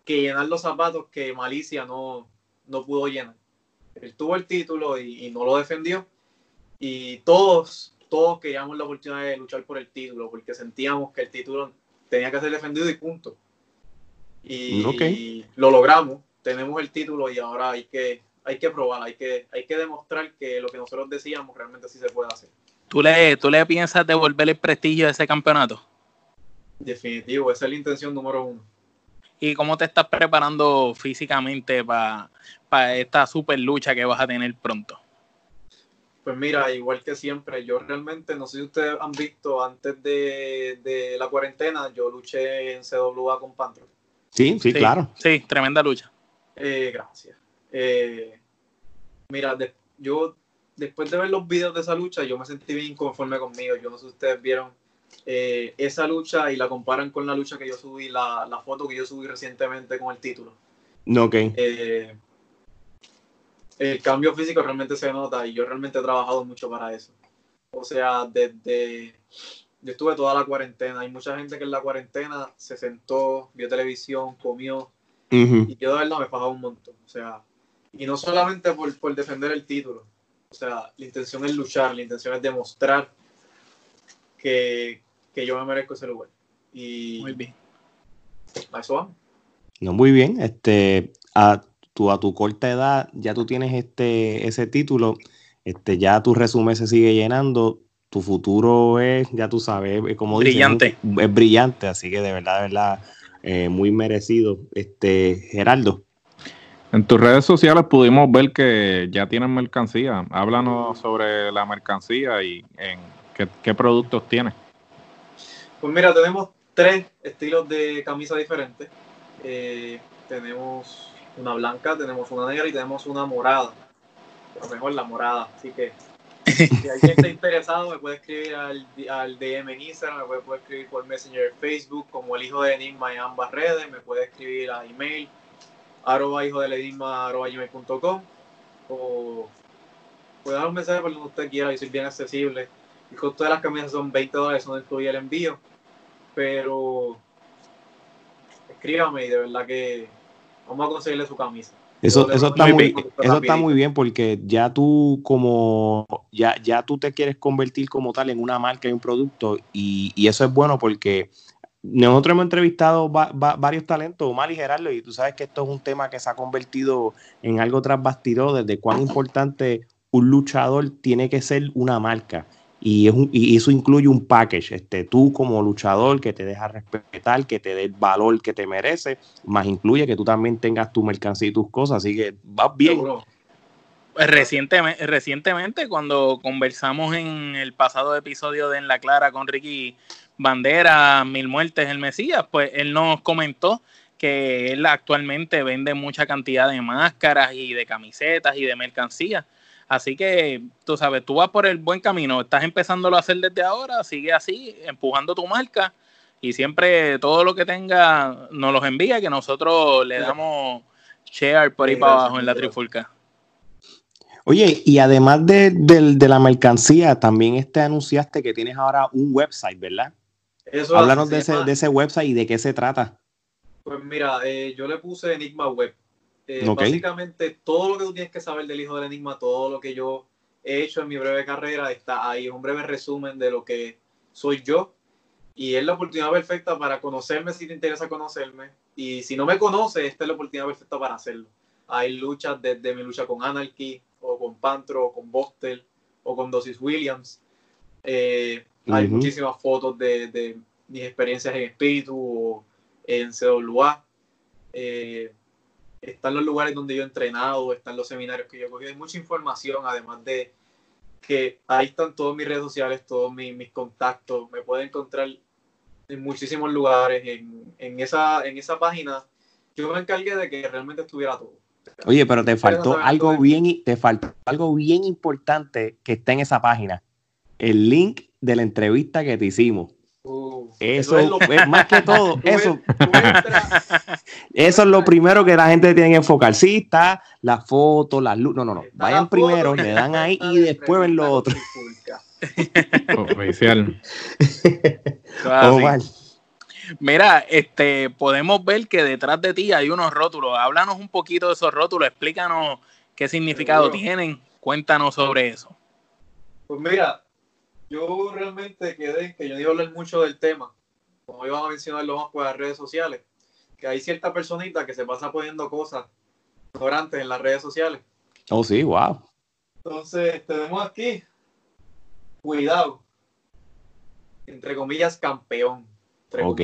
que 0.04 0.22
llenar 0.22 0.46
los 0.46 0.62
zapatos 0.62 1.06
que 1.10 1.32
Malicia 1.32 1.84
no, 1.84 2.28
no 2.66 2.84
pudo 2.86 3.08
llenar. 3.08 3.34
Él 3.96 4.14
tuvo 4.14 4.36
el 4.36 4.46
título 4.46 4.98
y, 4.98 5.26
y 5.26 5.30
no 5.30 5.44
lo 5.44 5.56
defendió. 5.56 6.06
Y 6.78 7.18
todos, 7.18 7.94
todos 8.08 8.38
queríamos 8.38 8.76
la 8.76 8.84
oportunidad 8.84 9.24
de 9.24 9.36
luchar 9.36 9.64
por 9.64 9.78
el 9.78 9.88
título, 9.88 10.30
porque 10.30 10.54
sentíamos 10.54 11.12
que 11.12 11.22
el 11.22 11.30
título 11.30 11.72
tenía 12.08 12.30
que 12.30 12.40
ser 12.40 12.50
defendido 12.50 12.88
y 12.88 12.94
punto. 12.94 13.36
Y 14.48 15.44
lo 15.56 15.72
logramos, 15.72 16.20
tenemos 16.46 16.80
el 16.80 16.90
título 16.90 17.28
y 17.28 17.40
ahora 17.40 17.72
hay 17.72 17.84
que, 17.86 18.22
hay 18.44 18.56
que 18.56 18.70
probar, 18.70 19.02
hay 19.02 19.14
que, 19.14 19.48
hay 19.52 19.66
que 19.66 19.76
demostrar 19.76 20.32
que 20.34 20.60
lo 20.60 20.68
que 20.68 20.78
nosotros 20.78 21.10
decíamos 21.10 21.56
realmente 21.56 21.88
sí 21.88 21.98
se 21.98 22.08
puede 22.08 22.32
hacer. 22.32 22.48
¿Tú 22.86 23.02
le, 23.02 23.36
¿Tú 23.36 23.50
le 23.50 23.66
piensas 23.66 24.06
devolver 24.06 24.48
el 24.48 24.56
prestigio 24.56 25.06
de 25.06 25.10
ese 25.10 25.26
campeonato? 25.26 25.84
Definitivo, 26.78 27.50
esa 27.50 27.64
es 27.64 27.70
la 27.72 27.76
intención 27.76 28.14
número 28.14 28.44
uno. 28.44 28.64
¿Y 29.40 29.54
cómo 29.54 29.76
te 29.76 29.86
estás 29.86 30.06
preparando 30.06 30.94
físicamente 30.94 31.84
para 31.84 32.96
esta 32.96 33.26
super 33.26 33.58
lucha 33.58 33.92
que 33.92 34.04
vas 34.04 34.20
a 34.20 34.26
tener 34.28 34.54
pronto? 34.54 35.00
Pues 36.22 36.36
mira, 36.36 36.72
igual 36.72 37.02
que 37.02 37.16
siempre, 37.16 37.64
yo 37.64 37.80
realmente, 37.80 38.36
no 38.36 38.46
sé 38.46 38.58
si 38.58 38.62
ustedes 38.62 38.96
han 39.00 39.10
visto, 39.10 39.64
antes 39.64 40.00
de, 40.00 40.78
de 40.80 41.16
la 41.18 41.26
cuarentena, 41.26 41.92
yo 41.92 42.08
luché 42.08 42.76
en 42.76 42.82
CWA 42.82 43.40
con 43.40 43.52
Pantro. 43.52 43.88
Sí, 44.30 44.60
sí, 44.60 44.72
claro. 44.72 45.08
Sí, 45.16 45.40
tremenda 45.48 45.82
lucha. 45.82 46.10
Eh, 46.56 46.90
gracias. 46.92 47.36
Eh, 47.70 48.38
mira, 49.28 49.54
de- 49.54 49.74
yo 49.98 50.36
después 50.76 51.10
de 51.10 51.18
ver 51.18 51.30
los 51.30 51.46
videos 51.46 51.74
de 51.74 51.80
esa 51.80 51.94
lucha, 51.94 52.24
yo 52.24 52.38
me 52.38 52.44
sentí 52.44 52.74
bien 52.74 52.92
inconforme 52.92 53.38
conmigo. 53.38 53.76
Yo 53.76 53.90
no 53.90 53.98
sé 53.98 54.02
si 54.06 54.08
ustedes 54.12 54.40
vieron 54.40 54.70
eh, 55.24 55.74
esa 55.78 56.06
lucha 56.06 56.50
y 56.52 56.56
la 56.56 56.68
comparan 56.68 57.10
con 57.10 57.26
la 57.26 57.34
lucha 57.34 57.58
que 57.58 57.68
yo 57.68 57.76
subí, 57.76 58.08
la, 58.08 58.46
la 58.48 58.60
foto 58.60 58.86
que 58.88 58.96
yo 58.96 59.06
subí 59.06 59.26
recientemente 59.26 59.98
con 59.98 60.14
el 60.14 60.20
título. 60.20 60.52
No, 61.04 61.24
ok. 61.24 61.34
Eh, 61.34 62.16
el 63.78 64.02
cambio 64.02 64.34
físico 64.34 64.62
realmente 64.62 64.96
se 64.96 65.12
nota 65.12 65.46
y 65.46 65.52
yo 65.52 65.64
realmente 65.66 65.98
he 65.98 66.02
trabajado 66.02 66.44
mucho 66.44 66.68
para 66.70 66.92
eso. 66.94 67.12
O 67.72 67.84
sea, 67.84 68.26
desde 68.26 69.14
yo 69.82 69.92
estuve 69.92 70.14
toda 70.16 70.34
la 70.34 70.44
cuarentena. 70.44 71.00
Hay 71.00 71.10
mucha 71.10 71.36
gente 71.36 71.58
que 71.58 71.64
en 71.64 71.70
la 71.70 71.80
cuarentena 71.80 72.50
se 72.56 72.76
sentó, 72.76 73.50
vio 73.54 73.68
televisión, 73.68 74.34
comió 74.36 74.90
Y 75.30 75.76
yo 75.76 75.92
de 75.94 75.98
verdad 76.04 76.18
me 76.20 76.26
fajaba 76.26 76.48
un 76.48 76.60
montón. 76.60 76.94
O 77.04 77.08
sea, 77.08 77.40
y 77.92 78.06
no 78.06 78.16
solamente 78.16 78.72
por, 78.72 78.96
por 78.98 79.14
defender 79.14 79.52
el 79.52 79.64
título. 79.64 80.04
O 80.48 80.54
sea, 80.54 80.92
la 80.96 81.04
intención 81.06 81.44
es 81.44 81.54
luchar, 81.54 81.94
la 81.94 82.02
intención 82.02 82.34
es 82.34 82.42
demostrar 82.42 83.10
que, 84.38 85.02
que 85.34 85.46
yo 85.46 85.58
me 85.58 85.64
merezco 85.64 85.94
ese 85.94 86.06
lugar. 86.06 86.28
Y 86.72 87.18
Muy 87.22 87.32
bien. 87.32 87.54
a 88.72 88.80
eso 88.80 88.94
vamos. 88.94 89.14
No, 89.80 89.92
muy 89.92 90.12
bien. 90.12 90.40
Este, 90.40 91.12
a 91.34 91.62
tu, 91.92 92.10
a 92.10 92.20
tu 92.20 92.32
corta 92.34 92.70
edad, 92.70 93.08
ya 93.12 93.34
tú 93.34 93.44
tienes 93.46 93.74
este, 93.74 94.46
ese 94.46 94.66
título, 94.66 95.16
este, 95.64 95.98
ya 95.98 96.22
tu 96.22 96.34
resumen 96.34 96.76
se 96.76 96.86
sigue 96.86 97.14
llenando, 97.14 97.80
tu 98.10 98.22
futuro 98.22 99.00
es, 99.00 99.28
ya 99.32 99.48
tú 99.48 99.58
sabes, 99.60 100.02
es 100.08 100.16
como 100.16 100.38
Brillante. 100.38 100.96
es 101.20 101.34
brillante, 101.34 101.88
así 101.88 102.10
que 102.10 102.20
de 102.20 102.32
verdad, 102.32 102.56
de 102.56 102.62
verdad, 102.68 103.02
eh, 103.46 103.68
muy 103.68 103.92
merecido. 103.92 104.58
Este, 104.74 105.36
Geraldo. 105.52 106.02
En 106.90 107.06
tus 107.06 107.20
redes 107.20 107.44
sociales 107.44 107.84
pudimos 107.88 108.28
ver 108.30 108.52
que 108.52 109.08
ya 109.12 109.28
tienen 109.28 109.54
mercancía. 109.54 110.26
Háblanos 110.30 110.98
sobre 110.98 111.52
la 111.52 111.64
mercancía 111.64 112.42
y 112.42 112.64
en 112.76 112.98
qué, 113.34 113.46
qué 113.62 113.72
productos 113.72 114.28
tienes. 114.28 114.52
Pues 115.80 115.94
mira, 115.94 116.12
tenemos 116.12 116.48
tres 116.74 117.06
estilos 117.22 117.68
de 117.68 118.02
camisa 118.04 118.34
diferentes. 118.34 118.88
Eh, 119.44 120.00
tenemos 120.28 121.12
una 121.36 121.54
blanca, 121.54 121.96
tenemos 121.96 122.28
una 122.32 122.48
negra 122.48 122.66
y 122.66 122.72
tenemos 122.72 123.06
una 123.06 123.26
morada. 123.26 123.72
Lo 124.60 124.68
mejor 124.68 124.92
la 124.92 125.04
morada. 125.04 125.48
Así 125.56 125.70
que 125.70 125.92
si 126.56 126.88
alguien 126.88 127.10
está 127.10 127.28
interesado, 127.28 127.90
me 127.90 127.98
puede 127.98 128.16
escribir 128.16 128.54
al, 128.54 128.86
al 129.10 129.38
DM 129.38 129.68
en 129.70 129.80
Instagram, 129.80 130.28
me 130.28 130.38
puede, 130.38 130.60
escribir 130.60 130.88
por 130.88 131.04
Messenger 131.04 131.50
en 131.52 131.58
Facebook, 131.58 132.06
como 132.10 132.36
el 132.36 132.44
hijo 132.44 132.62
de 132.62 132.74
Enigma 132.74 133.12
en 133.12 133.18
ambas 133.18 133.50
redes, 133.50 133.90
me 133.90 134.00
puede 134.00 134.24
escribir 134.24 134.70
a 134.70 134.84
email, 134.84 135.28
arroba 136.04 136.46
hijo 136.46 136.60
del 136.60 136.74
enigma, 136.74 137.26
arroba 137.26 137.48
gmail.com, 137.48 138.22
o 138.88 139.48
puede 140.44 140.56
dar 140.56 140.68
un 140.68 140.74
mensaje 140.74 141.00
por 141.00 141.12
donde 141.12 141.26
usted 141.26 141.50
quiera, 141.50 141.72
yo 141.72 141.78
soy 141.78 141.88
bien 141.88 142.06
accesible. 142.06 142.68
El 143.10 143.18
costo 143.18 143.42
de 143.42 143.50
las 143.50 143.60
camisas 143.60 143.90
son 143.90 144.12
20 144.12 144.36
dólares, 144.36 144.62
eso 144.62 144.72
no 144.72 144.78
incluye 144.78 145.10
el 145.10 145.16
envío, 145.16 145.58
pero 146.34 147.18
escríbame 148.68 149.26
y 149.26 149.28
de 149.28 149.38
verdad 149.38 149.66
que 149.66 150.08
vamos 150.68 150.86
a 150.86 150.90
conseguirle 150.90 151.26
su 151.26 151.36
camisa. 151.36 151.72
Eso, 152.02 152.30
eso 152.30 152.48
está 152.48 152.66
muy 152.66 152.94
eso 153.22 153.38
está 153.38 153.56
muy 153.56 153.72
bien 153.72 153.94
porque 153.94 154.38
ya 154.44 154.72
tú 154.72 155.20
como 155.22 156.06
ya, 156.30 156.54
ya 156.62 156.82
tú 156.82 156.98
te 156.98 157.12
quieres 157.12 157.36
convertir 157.36 157.88
como 157.88 158.12
tal 158.12 158.28
en 158.30 158.40
una 158.40 158.58
marca 158.58 158.88
y 158.88 158.92
un 158.92 159.00
producto 159.00 159.56
y, 159.72 160.12
y 160.14 160.28
eso 160.28 160.44
es 160.44 160.52
bueno 160.52 160.78
porque 160.78 161.30
nosotros 161.82 162.32
hemos 162.32 162.44
entrevistado 162.44 163.08
varios 163.08 163.86
talentos, 163.86 164.28
Omar 164.28 164.50
y 164.50 164.56
Gerardo, 164.56 164.90
y 164.90 165.02
tú 165.02 165.12
sabes 165.12 165.34
que 165.34 165.44
esto 165.44 165.62
es 165.62 165.68
un 165.68 165.80
tema 165.80 166.10
que 166.10 166.18
se 166.18 166.28
ha 166.28 166.34
convertido 166.34 167.14
en 167.42 167.60
algo 167.60 167.80
tras 167.80 168.02
bastidores 168.02 168.66
de 168.66 168.80
cuán 168.80 169.00
importante 169.00 169.86
un 170.10 170.30
luchador 170.30 170.90
tiene 170.90 171.28
que 171.28 171.40
ser 171.42 171.70
una 171.74 172.00
marca. 172.00 172.46
Y, 172.88 173.08
es 173.08 173.14
y 173.32 173.56
eso 173.56 173.72
incluye 173.72 174.06
un 174.06 174.26
package, 174.26 174.76
este, 174.76 175.02
tú 175.02 175.32
como 175.32 175.60
luchador 175.60 176.20
que 176.20 176.32
te 176.32 176.44
deja 176.44 176.68
respetar, 176.68 177.44
que 177.44 177.58
te 177.58 177.74
dé 177.74 177.82
el 177.82 177.90
valor 177.90 178.40
que 178.40 178.54
te 178.54 178.64
merece, 178.64 179.18
más 179.44 179.66
incluye 179.66 180.06
que 180.06 180.14
tú 180.14 180.24
también 180.24 180.58
tengas 180.58 180.92
tu 180.92 181.02
mercancía 181.02 181.48
y 181.48 181.52
tus 181.52 181.68
cosas, 181.68 181.96
así 181.96 182.14
que 182.14 182.36
vas 182.44 182.76
bien. 182.76 183.00
Pues 184.14 184.30
recientemente, 184.30 185.04
recientemente, 185.04 185.88
cuando 185.88 186.38
conversamos 186.40 187.16
en 187.16 187.56
el 187.56 187.72
pasado 187.72 188.14
episodio 188.14 188.68
de 188.68 188.78
En 188.78 188.86
la 188.86 189.00
Clara 189.00 189.32
con 189.32 189.48
Ricky 189.48 189.96
Bandera, 190.38 191.24
Mil 191.24 191.48
Muertes, 191.48 191.88
el 191.88 191.98
Mesías, 191.98 192.46
pues 192.52 192.70
él 192.72 192.92
nos 192.92 193.20
comentó 193.22 193.82
que 194.18 194.72
él 194.72 194.86
actualmente 194.86 195.62
vende 195.62 195.94
mucha 195.94 196.26
cantidad 196.26 196.68
de 196.70 196.80
máscaras 196.80 197.52
y 197.54 197.74
de 197.74 197.86
camisetas 197.86 198.56
y 198.56 198.64
de 198.64 198.76
mercancía. 198.76 199.46
Así 199.88 200.16
que, 200.16 200.62
tú 200.84 200.96
sabes, 200.96 201.24
tú 201.24 201.34
vas 201.34 201.50
por 201.50 201.66
el 201.66 201.78
buen 201.78 202.00
camino, 202.00 202.40
estás 202.40 202.64
empezándolo 202.64 203.16
a 203.16 203.20
hacer 203.20 203.36
desde 203.36 203.62
ahora, 203.62 204.02
sigue 204.02 204.32
así, 204.32 204.76
empujando 204.84 205.34
tu 205.34 205.46
marca 205.46 205.92
y 206.40 206.52
siempre 206.52 207.18
todo 207.18 207.44
lo 207.44 207.54
que 207.54 207.64
tenga 207.64 208.48
nos 208.50 208.72
los 208.72 208.84
envía, 208.84 209.20
que 209.20 209.30
nosotros 209.30 210.06
le 210.06 210.18
damos 210.18 210.82
share 211.24 211.74
por 211.74 211.88
ahí 211.88 211.96
para 211.96 212.12
abajo 212.14 212.40
en 212.40 212.46
la 212.46 212.54
trifulca. 212.54 213.10
Oye, 214.44 214.82
y 214.84 214.98
además 214.98 215.44
de, 215.44 215.72
la 216.28 216.38
mercancía, 216.38 217.18
también 217.18 217.56
este 217.56 217.80
anunciaste 217.80 218.42
que 218.42 218.54
tienes 218.54 218.76
ahora 218.76 219.08
un 219.12 219.30
website, 219.32 219.78
¿verdad? 219.78 220.12
Eso 220.64 220.96
Háblanos 220.96 221.28
de 221.28 221.38
ese, 221.38 221.64
de 221.64 221.72
ese 221.72 221.88
website 221.88 222.28
y 222.28 222.34
de 222.34 222.46
qué 222.46 222.58
se 222.58 222.72
trata. 222.72 223.18
Pues 223.86 224.02
mira, 224.02 224.40
eh, 224.42 224.74
yo 224.76 224.88
le 224.88 224.98
puse 224.98 225.32
Enigma 225.32 225.68
Web. 225.68 225.94
Eh, 226.48 226.68
básicamente 226.74 227.60
todo 227.62 227.90
lo 227.90 227.98
que 227.98 228.04
tú 228.04 228.14
tienes 228.14 228.32
que 228.32 228.40
saber 228.40 228.66
del 228.66 228.80
hijo 228.80 228.96
del 228.96 229.04
Enigma, 229.04 229.38
todo 229.38 229.70
lo 229.70 229.78
que 229.78 229.94
yo 229.94 230.26
he 230.64 230.82
hecho 230.82 231.02
en 231.02 231.08
mi 231.08 231.16
breve 231.16 231.44
carrera 231.44 231.92
está 231.92 232.28
ahí, 232.28 232.48
un 232.48 232.60
breve 232.60 232.82
resumen 232.82 233.38
de 233.38 233.48
lo 233.52 233.64
que 233.64 234.00
soy 234.32 234.60
yo. 234.64 234.92
Y 235.54 235.76
es 235.76 235.84
la 235.84 235.92
oportunidad 235.92 236.32
perfecta 236.32 236.76
para 236.76 237.00
conocerme 237.00 237.52
si 237.52 237.68
te 237.68 237.74
interesa 237.74 238.08
conocerme. 238.08 238.70
Y 238.96 239.22
si 239.22 239.36
no 239.36 239.46
me 239.46 239.56
conoces, 239.56 240.02
esta 240.02 240.24
es 240.24 240.28
la 240.28 240.34
oportunidad 240.34 240.66
perfecta 240.66 240.98
para 240.98 241.14
hacerlo. 241.14 241.46
Hay 241.86 242.14
luchas 242.14 242.60
desde 242.60 242.92
mi 242.92 243.04
lucha 243.04 243.24
con 243.24 243.44
Anarchy, 243.44 244.02
o 244.20 244.36
con 244.36 244.56
Pantro, 244.56 245.04
o 245.04 245.12
con 245.12 245.30
Bostel, 245.30 245.84
o 246.24 246.34
con 246.34 246.50
Dosis 246.50 246.80
Williams. 246.80 247.40
Eh, 248.02 248.66
hay 248.88 249.06
muchísimas 249.06 249.62
fotos 249.62 249.96
de, 249.96 250.58
mis 250.88 251.04
experiencias 251.04 251.54
en 251.54 251.62
espíritu 251.62 252.16
o 252.18 252.64
en 253.06 253.32
CWA. 253.32 254.04
Eh, 254.72 255.32
están 256.02 256.34
los 256.34 256.44
lugares 256.44 256.74
donde 256.74 256.94
yo 256.94 257.02
he 257.02 257.04
entrenado, 257.04 257.72
están 257.72 257.96
los 257.96 258.06
seminarios 258.06 258.48
que 258.48 258.58
yo 258.58 258.66
he 258.66 258.70
cogido. 258.70 258.90
Hay 258.90 258.96
mucha 258.96 259.18
información, 259.18 259.84
además 259.84 260.24
de 260.24 260.52
que 261.20 261.60
ahí 261.66 261.86
están 261.86 262.14
todas 262.14 262.36
mis 262.36 262.46
redes 262.46 262.62
sociales, 262.62 263.04
todos 263.06 263.32
mis, 263.32 263.70
contactos. 263.72 264.50
Me 264.50 264.62
pueden 264.62 264.88
encontrar 264.88 265.28
en 266.08 266.22
muchísimos 266.22 266.72
lugares. 266.72 267.22
En, 267.24 267.74
en, 267.78 268.00
esa, 268.00 268.46
en 268.46 268.58
esa 268.58 268.78
página 268.78 269.24
yo 269.76 269.92
me 269.92 270.00
encargué 270.00 270.34
de 270.36 270.48
que 270.48 270.66
realmente 270.68 271.02
estuviera 271.02 271.38
todo. 271.38 271.58
Oye, 272.06 272.26
pero 272.26 272.44
te 272.44 272.56
faltó 272.56 272.98
algo 272.98 273.36
bien, 273.38 273.82
te 273.84 273.96
faltó 273.96 274.34
algo 274.44 274.74
bien 274.74 275.04
importante 275.04 275.98
que 276.02 276.14
está 276.14 276.32
en 276.32 276.40
esa 276.40 276.60
página. 276.60 277.02
El 277.58 277.88
link 277.88 278.22
de 278.40 278.56
la 278.56 278.62
entrevista 278.62 279.24
que 279.24 279.36
te 279.36 279.46
hicimos. 279.46 279.94
Uh, 280.28 280.74
eso, 280.80 281.20
es, 281.20 281.28
lo, 281.28 281.38
más 281.68 281.86
que 281.86 282.02
todo, 282.02 282.40
eso, 282.42 282.80
eso 284.54 284.82
es 284.82 284.88
lo 284.88 285.04
primero 285.04 285.44
que 285.44 285.54
la 285.54 285.68
gente 285.68 285.94
tiene 285.94 286.10
que 286.10 286.16
enfocar. 286.16 286.52
Sí, 286.52 286.78
está 286.84 287.22
la 287.42 287.60
foto, 287.60 288.20
la 288.20 288.34
luz. 288.34 288.56
No, 288.56 288.64
no, 288.64 288.74
no. 288.74 288.84
Vayan 288.94 289.28
primero, 289.28 289.76
le 289.76 289.92
dan 289.92 290.16
ahí 290.16 290.36
y 290.42 290.58
después 290.58 291.00
ven 291.00 291.14
lo 291.14 291.30
otro. 291.30 291.54
Oficial. 293.16 294.02
Mira, 296.98 297.38
este, 297.48 298.10
podemos 298.10 298.64
ver 298.64 298.88
que 298.88 299.04
detrás 299.04 299.40
de 299.40 299.54
ti 299.54 299.72
hay 299.72 299.90
unos 299.90 300.12
rótulos. 300.12 300.58
Háblanos 300.58 300.96
un 300.96 301.08
poquito 301.08 301.46
de 301.46 301.52
esos 301.52 301.72
rótulos, 301.72 302.08
explícanos 302.08 302.80
qué 303.14 303.28
significado 303.28 303.92
tienen, 303.92 304.40
cuéntanos 304.58 305.14
sobre 305.14 305.50
eso. 305.50 305.76
Pues 306.66 306.80
mira, 306.80 307.22
yo 307.88 308.32
realmente 308.34 308.96
quedé 308.96 309.34
que 309.36 309.48
yo 309.48 309.54
no 309.54 309.60
iba 309.60 309.70
a 309.70 309.72
hablar 309.72 309.92
mucho 309.92 310.22
del 310.22 310.38
tema, 310.38 310.74
como 311.24 311.46
iban 311.46 311.64
a 311.64 311.68
mencionarlo 311.68 312.16
más 312.16 312.30
por 312.30 312.44
las 312.44 312.56
redes 312.56 312.76
sociales, 312.76 313.22
que 313.76 313.86
hay 313.86 314.00
cierta 314.00 314.32
personita 314.32 314.86
que 314.86 314.94
se 314.94 315.04
pasa 315.04 315.30
poniendo 315.30 315.68
cosas 315.70 316.06
ignorantes 316.74 317.20
en 317.20 317.28
las 317.28 317.40
redes 317.40 317.62
sociales. 317.62 318.02
Oh, 318.50 318.64
sí, 318.64 318.82
wow. 318.82 319.20
Entonces, 319.76 320.44
tenemos 320.46 320.84
aquí, 320.84 321.22
cuidado, 322.42 323.02
entre 324.46 324.74
comillas, 324.74 325.16
campeón. 325.16 325.86
ok. 326.42 326.60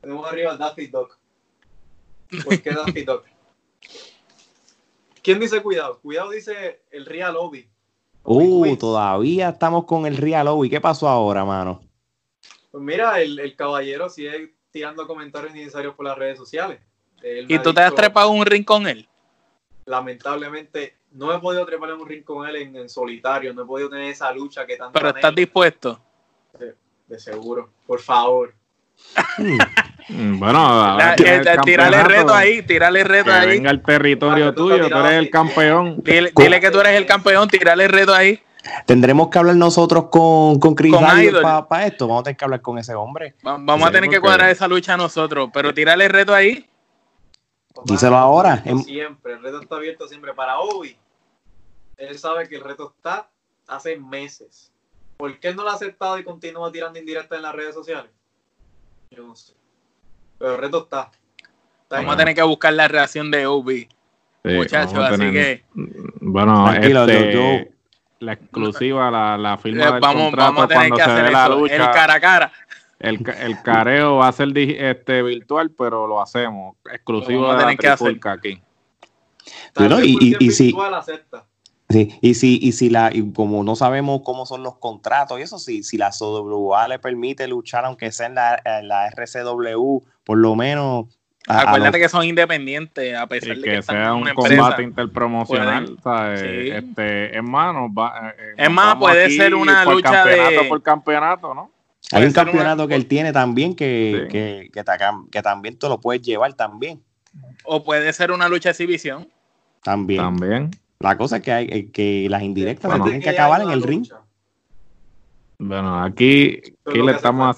Tenemos 0.00 0.30
arriba 0.30 0.56
Daffy 0.56 0.86
Duck. 0.86 1.18
¿Por 2.44 2.62
qué 2.62 2.70
Daffy 2.70 3.02
Duck? 3.04 3.24
¿Quién 5.22 5.40
dice 5.40 5.60
cuidado? 5.62 5.98
Cuidado 6.00 6.30
dice 6.30 6.84
el 6.90 7.04
Real 7.04 7.36
Obi. 7.36 7.68
Uh, 8.28 8.76
todavía 8.76 9.50
estamos 9.50 9.84
con 9.84 10.04
el 10.04 10.16
Real 10.16 10.48
¿Y 10.64 10.68
¿Qué 10.68 10.80
pasó 10.80 11.08
ahora, 11.08 11.44
mano? 11.44 11.80
Pues 12.72 12.82
mira, 12.82 13.20
el, 13.20 13.54
caballero 13.54 14.08
sigue 14.10 14.54
tirando 14.72 15.06
comentarios 15.06 15.54
innecesarios 15.54 15.94
por 15.94 16.06
las 16.06 16.18
redes 16.18 16.36
sociales. 16.36 16.80
¿Y 17.22 17.58
tú 17.60 17.72
te 17.72 17.80
has 17.80 17.94
trepado 17.94 18.30
un 18.30 18.44
ring 18.44 18.64
con 18.64 18.86
él? 18.86 19.08
Lamentablemente, 19.84 20.96
no 21.12 21.32
he 21.32 21.38
podido 21.38 21.64
trepar 21.64 21.90
en 21.90 22.00
un 22.00 22.08
ring 22.08 22.24
con 22.24 22.46
él 22.48 22.56
en, 22.56 22.88
solitario. 22.88 23.54
No 23.54 23.62
he 23.62 23.66
podido 23.66 23.88
tener 23.88 24.10
esa 24.10 24.32
lucha 24.32 24.66
que 24.66 24.76
tanto. 24.76 24.92
Pero 24.92 25.10
estás 25.10 25.34
dispuesto. 25.34 26.00
de 27.06 27.18
seguro. 27.20 27.70
Por 27.86 28.00
favor. 28.00 28.52
Mm, 30.08 30.38
bueno, 30.38 30.96
tírale 31.64 32.02
reto 32.04 32.34
ahí, 32.34 32.62
tírale 32.62 33.02
reto 33.02 33.32
ahí. 33.32 33.48
Venga 33.48 33.70
el 33.70 33.82
territorio 33.82 34.54
tuyo, 34.54 34.88
tú 34.88 34.98
eres 34.98 35.12
el 35.12 35.30
campeón. 35.30 35.96
Dile, 36.04 36.60
que 36.60 36.70
tú 36.70 36.80
eres 36.80 36.96
el 36.96 37.06
campeón, 37.06 37.48
tírale 37.48 37.88
reto 37.88 38.14
ahí. 38.14 38.40
Tendremos 38.84 39.28
que 39.28 39.38
hablar 39.38 39.56
nosotros 39.56 40.06
con, 40.10 40.58
con 40.58 40.74
Chris 40.74 40.94
para 40.94 41.86
esto. 41.86 42.08
Vamos 42.08 42.20
a 42.20 42.24
tener 42.24 42.36
que 42.36 42.44
hablar 42.44 42.62
con 42.62 42.78
ese 42.78 42.94
hombre. 42.94 43.34
vamos 43.42 43.88
a 43.88 43.90
tener 43.90 44.10
que 44.10 44.20
cuadrar 44.20 44.50
esa 44.50 44.68
lucha 44.68 44.96
nosotros, 44.96 45.50
pero 45.52 45.72
tírale 45.74 46.08
reto 46.08 46.34
ahí. 46.34 46.68
Díselo 47.84 48.16
ahora. 48.16 48.62
Siempre, 48.84 49.34
el 49.34 49.42
reto 49.42 49.60
está 49.60 49.76
abierto 49.76 50.08
siempre 50.08 50.34
para 50.34 50.58
Obi. 50.58 50.96
Él 51.96 52.18
sabe 52.18 52.48
que 52.48 52.56
el 52.56 52.64
reto 52.64 52.92
está 52.96 53.28
hace 53.66 53.96
meses. 53.96 54.72
¿Por 55.16 55.38
qué 55.40 55.54
no 55.54 55.62
lo 55.62 55.70
ha 55.70 55.74
aceptado 55.74 56.18
y 56.18 56.24
continúa 56.24 56.70
tirando 56.70 56.98
indirecta 56.98 57.36
en 57.36 57.42
las 57.42 57.54
redes 57.54 57.74
sociales? 57.74 58.10
Yo 59.10 59.26
no 59.26 59.36
sé. 59.36 59.54
Pero 60.38 60.54
el 60.54 60.60
reto 60.60 60.84
está. 60.84 61.10
vamos 61.90 62.14
a 62.14 62.16
tener 62.16 62.34
que 62.34 62.42
buscar 62.42 62.72
la 62.72 62.88
reacción 62.88 63.30
de 63.30 63.46
Obi. 63.46 63.88
muchachos, 64.44 64.98
así 64.98 65.32
que. 65.32 65.64
Bueno, 66.20 66.72
este, 66.72 67.72
la 68.20 68.32
exclusiva, 68.32 69.10
la, 69.10 69.36
la 69.36 69.58
firma 69.58 69.84
eh, 69.84 69.92
del 69.92 70.00
vamos, 70.00 70.32
vamos 70.32 70.64
a 70.64 70.68
tener 70.68 70.92
que 70.92 71.02
hacer 71.02 71.32
la 71.32 71.48
lucha. 71.48 71.74
El 71.74 71.90
cara 71.92 72.14
a 72.14 72.20
cara. 72.20 72.52
El, 72.98 73.22
el 73.40 73.62
careo 73.62 74.16
va 74.16 74.28
a 74.28 74.32
ser 74.32 74.56
este, 74.56 75.22
virtual, 75.22 75.70
pero 75.70 76.06
lo 76.06 76.20
hacemos 76.20 76.76
exclusivo 76.90 77.54
de 77.54 77.64
la 77.64 77.76
que 77.76 77.88
hacer. 77.88 78.18
aquí. 78.24 78.62
y, 80.02 80.34
y, 80.34 80.36
y 80.40 80.50
si, 80.50 80.74
Sí, 81.88 82.18
y 82.20 82.34
si, 82.34 82.58
y 82.60 82.72
si 82.72 82.90
la, 82.90 83.10
y 83.12 83.32
como 83.32 83.62
no 83.62 83.76
sabemos 83.76 84.22
cómo 84.24 84.44
son 84.44 84.64
los 84.64 84.76
contratos 84.78 85.38
y 85.38 85.42
eso, 85.42 85.58
si, 85.58 85.84
si 85.84 85.96
la 85.96 86.10
SWA 86.10 86.88
le 86.88 86.98
permite 86.98 87.46
luchar, 87.46 87.84
aunque 87.84 88.10
sea 88.10 88.26
en 88.26 88.34
la, 88.34 88.60
en 88.64 88.88
la 88.88 89.06
RCW, 89.08 90.00
por 90.24 90.38
lo 90.38 90.56
menos. 90.56 91.06
Acuérdate 91.46 92.00
que 92.00 92.08
son 92.08 92.24
independientes, 92.24 93.16
a 93.16 93.28
pesar 93.28 93.56
de 93.56 93.62
que, 93.62 93.82
sea 93.82 94.14
un 94.14 94.28
combate 94.34 94.82
interpromocional. 94.82 95.96
Este, 96.34 97.36
es 97.36 97.42
más, 97.44 97.72
va, 97.96 98.34
eh, 98.36 98.54
es 98.56 98.70
más, 98.70 98.96
puede 98.96 99.30
ser 99.30 99.54
una 99.54 99.84
lucha 99.84 100.24
de. 100.24 100.64
por 100.68 100.82
campeonato, 100.82 101.54
¿no? 101.54 101.70
Hay 102.10 102.24
un 102.24 102.32
campeonato 102.32 102.88
que 102.88 102.96
él 102.96 103.06
tiene 103.06 103.32
también 103.32 103.74
que, 103.76 104.26
que, 104.30 104.70
que, 104.72 104.84
que, 105.30 105.42
también 105.42 105.78
te 105.78 105.88
lo 105.88 106.00
puedes 106.00 106.22
llevar 106.22 106.54
también. 106.54 107.00
O 107.64 107.84
puede 107.84 108.12
ser 108.12 108.32
una 108.32 108.48
lucha 108.48 108.68
de 108.68 108.72
exhibición. 108.72 109.28
También. 109.82 110.20
También. 110.20 110.70
La 110.98 111.16
cosa 111.16 111.36
es 111.36 111.42
que, 111.42 111.52
hay, 111.52 111.66
eh, 111.70 111.90
que 111.90 112.28
las 112.30 112.42
indirectas 112.42 113.02
tienen 113.02 113.20
que, 113.20 113.30
acabar 113.30 113.60
en 113.62 113.70
el 113.70 113.82
ring. 113.82 114.06
Bueno, 115.58 116.02
aquí, 116.02 116.60
aquí 116.84 117.02
le 117.02 117.12
estamos 117.12 117.56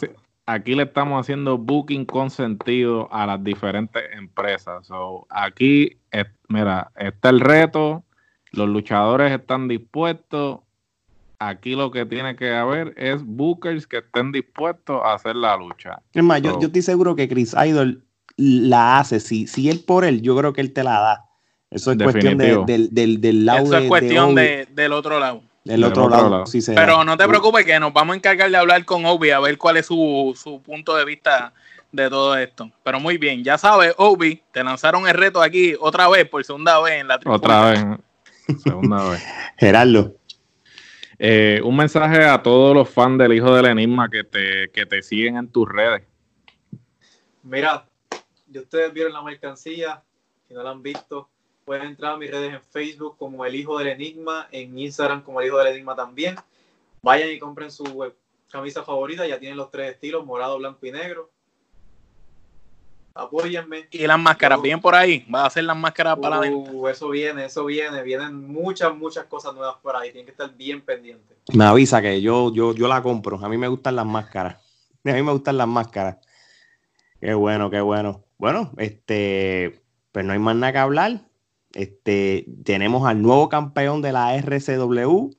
aquí 0.48 0.74
le 0.74 0.84
estamos 0.84 1.20
haciendo 1.20 1.58
booking 1.58 2.06
consentido 2.06 3.12
a 3.12 3.26
las 3.26 3.44
diferentes 3.44 4.02
empresas. 4.12 4.86
So, 4.86 5.26
aquí, 5.28 5.98
mira, 6.48 6.90
está 6.96 7.28
el 7.28 7.40
reto, 7.40 8.02
los 8.52 8.66
luchadores 8.68 9.30
están 9.30 9.68
dispuestos. 9.68 10.60
Aquí 11.38 11.76
lo 11.76 11.90
que 11.90 12.06
tiene 12.06 12.34
que 12.34 12.52
haber 12.52 12.94
es 12.96 13.22
bookers 13.22 13.86
que 13.86 13.98
estén 13.98 14.32
dispuestos 14.32 15.00
a 15.04 15.14
hacer 15.14 15.36
la 15.36 15.56
lucha. 15.56 16.00
Es 16.14 16.24
más, 16.24 16.40
yo, 16.40 16.58
estoy 16.58 16.82
seguro 16.82 17.14
que 17.14 17.28
Chris 17.28 17.54
Idol 17.54 18.02
la 18.36 19.00
hace. 19.00 19.20
Si, 19.20 19.46
si 19.46 19.68
él 19.68 19.84
por 19.86 20.04
él, 20.04 20.22
yo 20.22 20.34
creo 20.34 20.54
que 20.54 20.62
él 20.62 20.72
te 20.72 20.82
la 20.82 20.98
da. 20.98 21.27
Eso 21.70 21.92
es 21.92 21.98
cuestión 22.02 22.38
del, 22.38 22.88
del, 22.90 23.44
lado 23.44 23.64
Eso 23.64 23.78
es 23.78 23.88
cuestión 23.88 24.34
del 24.34 24.92
otro 24.92 25.18
lado. 25.20 25.42
Del 25.64 25.84
otro, 25.84 26.08
lado, 26.08 26.44
Pero 26.74 27.04
no 27.04 27.18
te 27.18 27.28
preocupes 27.28 27.66
que 27.66 27.78
nos 27.78 27.92
vamos 27.92 28.14
a 28.14 28.16
encargar 28.16 28.50
de 28.50 28.56
hablar 28.56 28.86
con 28.86 29.04
Obi 29.04 29.30
a 29.30 29.40
ver 29.40 29.58
cuál 29.58 29.76
es 29.76 29.84
su, 29.84 30.34
su 30.34 30.62
punto 30.62 30.96
de 30.96 31.04
vista 31.04 31.52
de 31.92 32.08
todo 32.08 32.36
esto. 32.38 32.70
Pero 32.82 33.00
muy 33.00 33.18
bien, 33.18 33.44
ya 33.44 33.58
sabes, 33.58 33.94
Obi, 33.98 34.42
te 34.50 34.64
lanzaron 34.64 35.06
el 35.06 35.14
reto 35.14 35.42
aquí 35.42 35.74
otra 35.78 36.08
vez, 36.08 36.26
por 36.26 36.42
segunda 36.42 36.80
vez 36.80 37.00
en 37.00 37.08
la 37.08 37.20
Otra 37.26 37.70
vez, 37.70 37.84
segunda 38.62 39.10
vez. 39.10 39.22
Gerardo. 39.58 40.14
Eh, 41.18 41.60
un 41.64 41.76
mensaje 41.76 42.24
a 42.24 42.42
todos 42.42 42.74
los 42.74 42.88
fans 42.88 43.18
del 43.18 43.34
Hijo 43.34 43.52
del 43.54 43.66
Enigma 43.66 44.08
que 44.08 44.24
te, 44.24 44.70
que 44.72 44.86
te 44.86 45.02
siguen 45.02 45.36
en 45.36 45.48
tus 45.48 45.68
redes. 45.68 46.02
Mira, 47.42 47.86
ya 48.46 48.60
ustedes 48.60 48.92
vieron 48.92 49.12
la 49.12 49.22
mercancía, 49.22 50.02
si 50.46 50.54
no 50.54 50.62
la 50.62 50.70
han 50.70 50.82
visto, 50.82 51.28
pueden 51.68 51.86
entrar 51.86 52.14
a 52.14 52.16
mis 52.16 52.30
redes 52.30 52.52
en 52.52 52.62
Facebook 52.62 53.16
como 53.16 53.44
El 53.44 53.54
Hijo 53.54 53.78
del 53.78 53.88
Enigma, 53.88 54.48
en 54.50 54.76
Instagram 54.76 55.22
como 55.22 55.40
El 55.40 55.46
Hijo 55.46 55.58
del 55.58 55.68
Enigma 55.68 55.94
también. 55.94 56.34
Vayan 57.02 57.30
y 57.30 57.38
compren 57.38 57.70
su 57.70 58.12
camisa 58.50 58.82
favorita, 58.82 59.26
ya 59.26 59.38
tienen 59.38 59.56
los 59.56 59.70
tres 59.70 59.92
estilos, 59.92 60.26
morado, 60.26 60.58
blanco 60.58 60.84
y 60.84 60.90
negro 60.90 61.30
apóyenme. 63.18 63.88
Y 63.90 64.06
las 64.06 64.18
máscaras, 64.18 64.62
bien 64.62 64.80
por 64.80 64.94
ahí, 64.94 65.26
va 65.32 65.42
a 65.42 65.46
hacer 65.46 65.64
las 65.64 65.76
máscaras 65.76 66.16
para 66.18 66.36
la 66.36 66.40
venta. 66.40 66.70
Uh, 66.70 66.88
eso 66.88 67.08
viene, 67.08 67.44
eso 67.44 67.64
viene, 67.64 68.02
vienen 68.02 68.34
muchas, 68.46 68.94
muchas 68.96 69.24
cosas 69.26 69.54
nuevas 69.54 69.76
por 69.82 69.96
ahí, 69.96 70.10
tienen 70.12 70.26
que 70.26 70.32
estar 70.32 70.54
bien 70.54 70.80
pendientes. 70.80 71.36
Me 71.52 71.64
avisa 71.64 72.00
que 72.00 72.20
yo, 72.20 72.52
yo, 72.52 72.74
yo 72.74 72.88
la 72.88 73.02
compro, 73.02 73.38
a 73.44 73.48
mí 73.48 73.58
me 73.58 73.68
gustan 73.68 73.96
las 73.96 74.06
máscaras, 74.06 74.56
a 75.04 75.12
mí 75.12 75.22
me 75.22 75.32
gustan 75.32 75.58
las 75.58 75.68
máscaras. 75.68 76.18
Qué 77.20 77.34
bueno, 77.34 77.68
qué 77.70 77.80
bueno. 77.80 78.24
Bueno, 78.38 78.70
este, 78.76 79.82
pues 80.12 80.24
no 80.24 80.32
hay 80.32 80.38
más 80.38 80.54
nada 80.54 80.72
que 80.72 80.78
hablar. 80.78 81.20
Este, 81.78 82.44
tenemos 82.64 83.06
al 83.08 83.22
nuevo 83.22 83.48
campeón 83.48 84.02
de 84.02 84.10
la 84.10 84.34
RCW. 84.34 85.30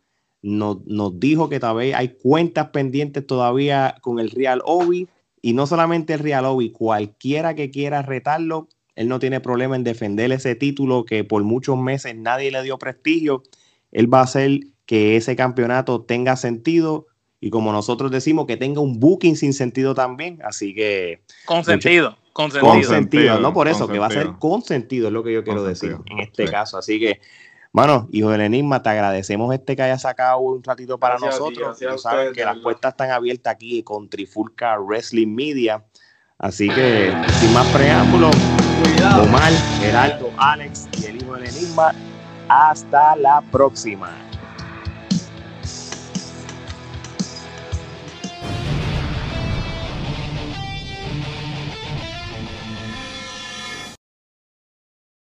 Nos, 0.41 1.19
dijo 1.19 1.49
que 1.49 1.59
todavía 1.59 1.97
hay 1.97 2.15
cuentas 2.15 2.69
pendientes 2.69 3.27
todavía 3.27 3.97
con 3.99 4.21
el 4.21 4.31
Real 4.31 4.61
Obi 4.63 5.09
y 5.41 5.51
no 5.51 5.67
solamente 5.67 6.13
el 6.13 6.19
Real 6.19 6.45
Obi, 6.45 6.71
cualquiera 6.71 7.55
que 7.55 7.71
quiera 7.71 8.03
retarlo, 8.03 8.69
él 8.95 9.09
no 9.09 9.19
tiene 9.19 9.41
problema 9.41 9.75
en 9.75 9.83
defender 9.83 10.31
ese 10.31 10.55
título 10.55 11.03
que 11.03 11.25
por 11.25 11.43
muchos 11.43 11.77
meses 11.77 12.15
nadie 12.15 12.51
le 12.51 12.63
dio 12.63 12.79
prestigio. 12.79 13.43
Él 13.91 14.13
va 14.13 14.19
a 14.19 14.23
hacer 14.23 14.61
que 14.85 15.17
ese 15.17 15.35
campeonato 15.35 16.03
tenga 16.03 16.37
sentido 16.37 17.07
y 17.41 17.49
como 17.49 17.73
nosotros 17.73 18.11
decimos, 18.11 18.45
que 18.45 18.55
tenga 18.55 18.79
un 18.79 18.97
booking 18.97 19.35
sin 19.35 19.53
sentido 19.53 19.93
también. 19.93 20.39
Así 20.43 20.73
que... 20.73 21.21
Con 21.45 21.65
sentido. 21.65 22.17
Con 22.33 22.51
sentido. 22.51 23.39
no 23.39 23.53
por 23.53 23.67
eso, 23.67 23.87
que 23.87 23.99
va 23.99 24.07
a 24.07 24.11
ser 24.11 24.33
con 24.39 24.61
sentido, 24.61 25.07
es 25.07 25.13
lo 25.13 25.23
que 25.23 25.33
yo 25.33 25.43
quiero 25.43 25.63
decir 25.63 25.97
en 26.05 26.19
este 26.19 26.45
caso. 26.45 26.77
Así 26.77 26.99
que 26.99 27.19
bueno, 27.71 28.07
hijo 28.11 28.31
del 28.31 28.41
enigma, 28.41 28.81
te 28.81 28.89
agradecemos 28.89 29.53
este 29.53 29.75
que 29.75 29.83
haya 29.83 29.99
sacado 29.99 30.39
un 30.39 30.63
ratito 30.63 30.97
para 30.97 31.19
nosotros. 31.19 31.79
Ya 31.79 31.97
saben 31.97 32.33
que 32.33 32.43
las 32.43 32.57
puertas 32.57 32.93
están 32.93 33.11
abiertas 33.11 33.53
aquí 33.53 33.83
con 33.83 34.09
Trifulca 34.09 34.79
Wrestling 34.79 35.35
Media. 35.35 35.83
Así 36.39 36.67
que, 36.67 37.13
sin 37.39 37.53
más 37.53 37.67
preámbulos, 37.67 38.35
Omar, 39.21 39.51
Geraldo, 39.79 40.31
Alex 40.37 40.87
y 40.99 41.05
el 41.05 41.21
hijo 41.21 41.33
del 41.35 41.45
enigma. 41.45 41.93
Hasta 42.47 43.15
la 43.17 43.41
próxima. 43.51 44.28